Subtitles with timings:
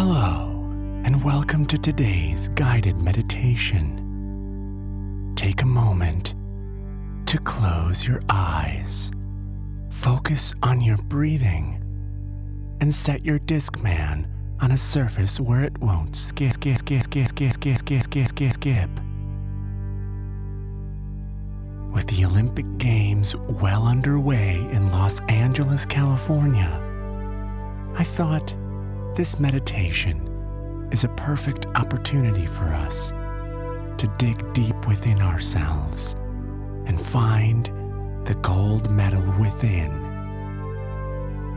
[0.00, 0.54] Hello,
[1.04, 3.96] and welcome to today's guided meditation.
[5.34, 6.36] Take a moment
[7.26, 9.10] to close your eyes,
[9.90, 11.82] focus on your breathing,
[12.80, 14.28] and set your Discman
[14.60, 18.52] on a surface where it won't skip, skip, skip, skip, skip, skip, skip, skip, skip,
[18.52, 18.90] skip.
[21.92, 26.70] With the Olympic Games well underway in Los Angeles, California,
[27.96, 28.54] I thought
[29.18, 33.10] this meditation is a perfect opportunity for us
[34.00, 36.14] to dig deep within ourselves
[36.86, 37.66] and find
[38.26, 39.90] the gold medal within.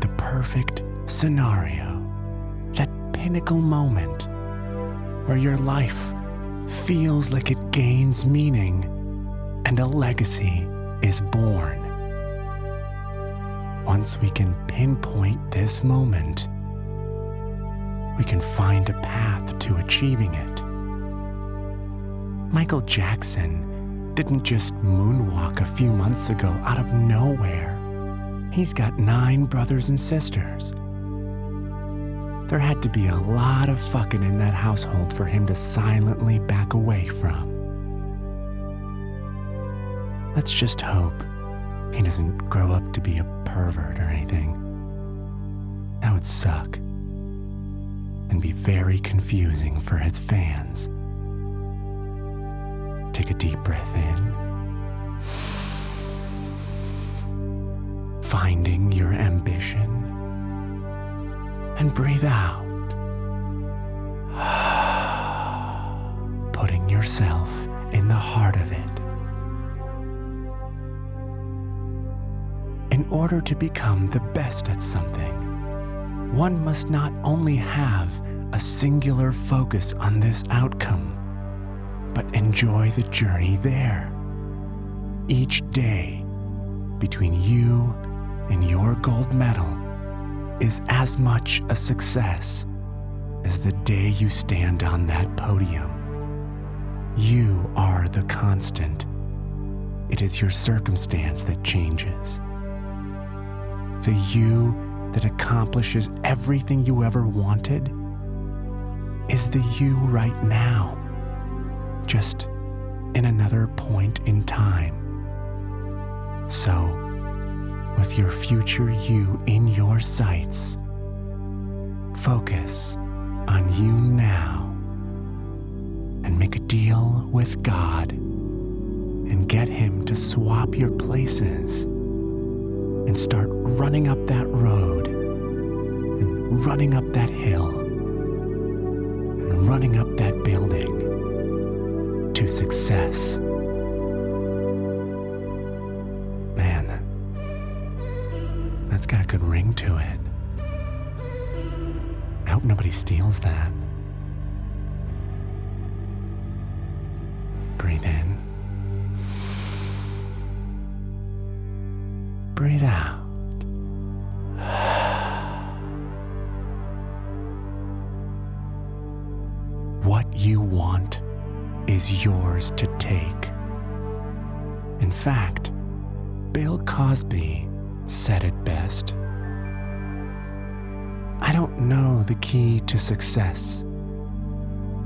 [0.02, 2.04] The perfect scenario,
[2.74, 4.28] that pinnacle moment
[5.28, 6.16] where your life
[6.68, 8.86] feels like it gains meaning
[9.68, 10.68] and a legacy
[11.04, 11.80] is born.
[13.86, 16.48] Once we can pinpoint this moment,
[18.18, 20.62] we can find a path to achieving it.
[22.54, 27.78] Michael Jackson didn't just moonwalk a few months ago out of nowhere.
[28.52, 30.74] He's got nine brothers and sisters.
[32.50, 36.40] There had to be a lot of fucking in that household for him to silently
[36.40, 37.50] back away from.
[40.36, 41.24] Let's just hope
[41.94, 44.58] he doesn't grow up to be a pervert or anything.
[46.02, 46.78] That would suck
[48.32, 50.90] and be very confusing for his fans.
[53.14, 54.34] Take a deep breath in.
[58.24, 59.90] Finding your ambition.
[61.78, 62.62] And breathe out.
[66.54, 69.00] Putting yourself in the heart of it.
[72.94, 75.51] In order to become the best at something,
[76.32, 78.22] one must not only have
[78.54, 81.18] a singular focus on this outcome,
[82.14, 84.10] but enjoy the journey there.
[85.28, 86.24] Each day
[87.00, 87.94] between you
[88.50, 89.68] and your gold medal
[90.62, 92.66] is as much a success
[93.44, 95.92] as the day you stand on that podium.
[97.18, 99.06] You are the constant.
[100.10, 102.40] It is your circumstance that changes.
[104.06, 107.92] The you that accomplishes everything you ever wanted
[109.30, 110.98] is the you right now,
[112.06, 112.44] just
[113.16, 114.98] in another point in time.
[116.50, 116.98] So,
[117.98, 120.78] with your future you in your sights,
[122.16, 122.96] focus
[123.48, 124.68] on you now
[126.24, 131.86] and make a deal with God and get Him to swap your places
[133.08, 140.44] and start running up that road and running up that hill and running up that
[140.44, 140.92] building
[142.34, 143.38] to success.
[146.58, 147.04] Man, that,
[148.90, 150.20] that's got a good ring to it.
[152.46, 153.72] I hope nobody steals that.
[157.78, 158.31] Breathe in.
[162.62, 163.18] Breathe out.
[170.04, 171.22] What you want
[171.88, 173.50] is yours to take.
[175.00, 175.72] In fact,
[176.52, 177.68] Bill Cosby
[178.06, 179.16] said it best.
[181.42, 183.84] I don't know the key to success,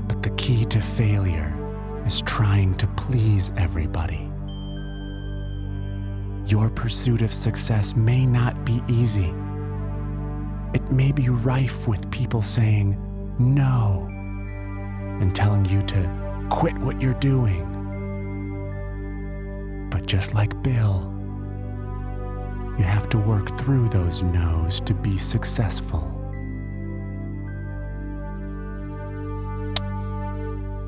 [0.06, 1.56] but the key to failure
[2.04, 4.30] is trying to please everybody.
[6.46, 9.34] Your pursuit of success may not be easy.
[10.74, 12.96] It may be rife with people saying
[13.40, 14.06] no
[15.20, 17.72] and telling you to quit what you're doing.
[19.90, 21.12] But just like Bill,
[22.78, 26.12] you have to work through those no's to be successful.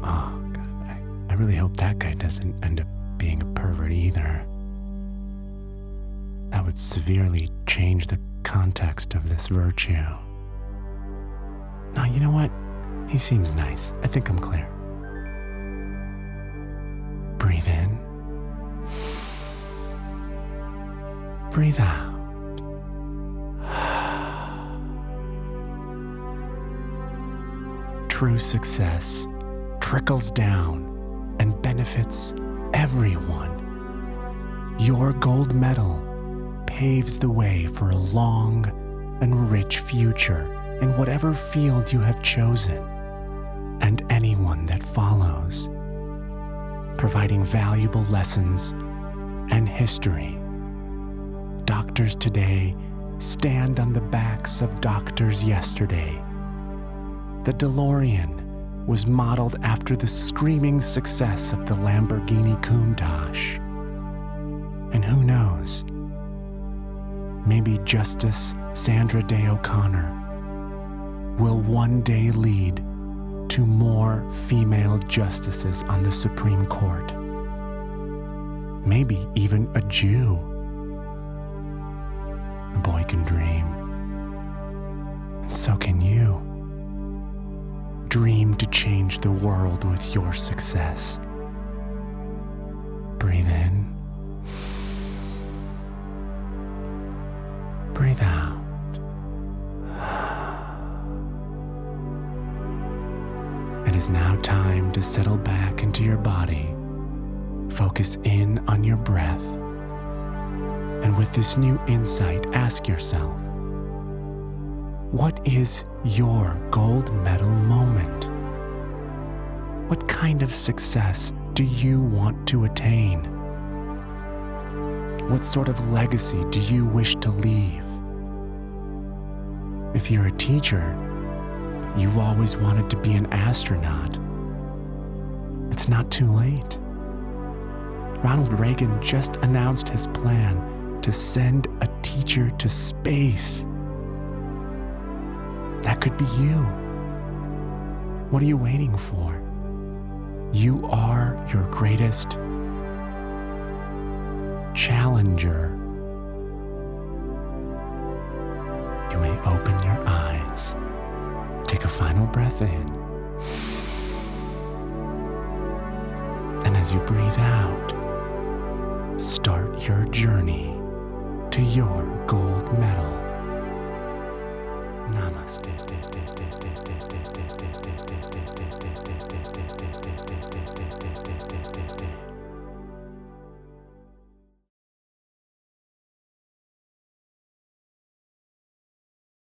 [0.05, 4.47] Oh, God, I, I really hope that guy doesn't end up being a pervert either.
[6.69, 10.05] Would severely change the context of this virtue.
[11.95, 12.51] Now, you know what?
[13.11, 13.95] He seems nice.
[14.03, 14.69] I think I'm clear.
[17.39, 17.99] Breathe in.
[21.53, 22.61] Breathe out.
[28.11, 29.27] True success
[29.81, 32.35] trickles down and benefits
[32.75, 33.57] everyone.
[34.79, 36.05] Your gold medal
[36.69, 38.67] paves the way for a long
[39.23, 42.77] and rich future in whatever field you have chosen,
[43.81, 45.71] and anyone that follows,
[46.99, 48.73] providing valuable lessons
[49.51, 50.39] and history.
[51.65, 52.77] Doctors today
[53.17, 56.23] stand on the backs of doctors yesterday.
[57.45, 63.59] The DeLorean was modeled after the screaming success of the Lamborghini Countach.
[64.95, 65.85] And who knows?
[67.49, 72.85] Maybe Justice Sandra Day O'Connor will one day lead
[73.49, 77.11] to more female justices on the Supreme Court.
[78.87, 80.35] Maybe even a Jew.
[82.75, 83.65] A boy can dream.
[85.51, 86.43] So can you.
[88.09, 91.19] Dream to change the world with your success.
[103.99, 106.73] Is now time to settle back into your body.
[107.71, 109.43] Focus in on your breath.
[111.03, 113.41] And with this new insight, ask yourself
[115.11, 118.31] what is your gold medal moment?
[119.91, 123.25] What kind of success do you want to attain?
[125.29, 127.85] What sort of legacy do you wish to leave?
[129.93, 131.08] If you're a teacher,
[131.97, 134.19] you've always wanted to be an astronaut,
[135.73, 136.79] it's not too late.
[138.25, 143.65] Ronald Reagan just announced his plan to send a teacher to space.
[145.83, 146.57] That could be you.
[148.31, 149.41] What are you waiting for?
[150.53, 152.31] You are your greatest
[154.75, 155.75] challenger.
[159.11, 160.75] You may open your eyes.
[161.79, 162.89] Take a final breath in.
[166.67, 167.95] And as you breathe out,
[169.17, 170.77] start your journey
[171.53, 173.13] to your gold medal.
[175.13, 175.79] Namaste.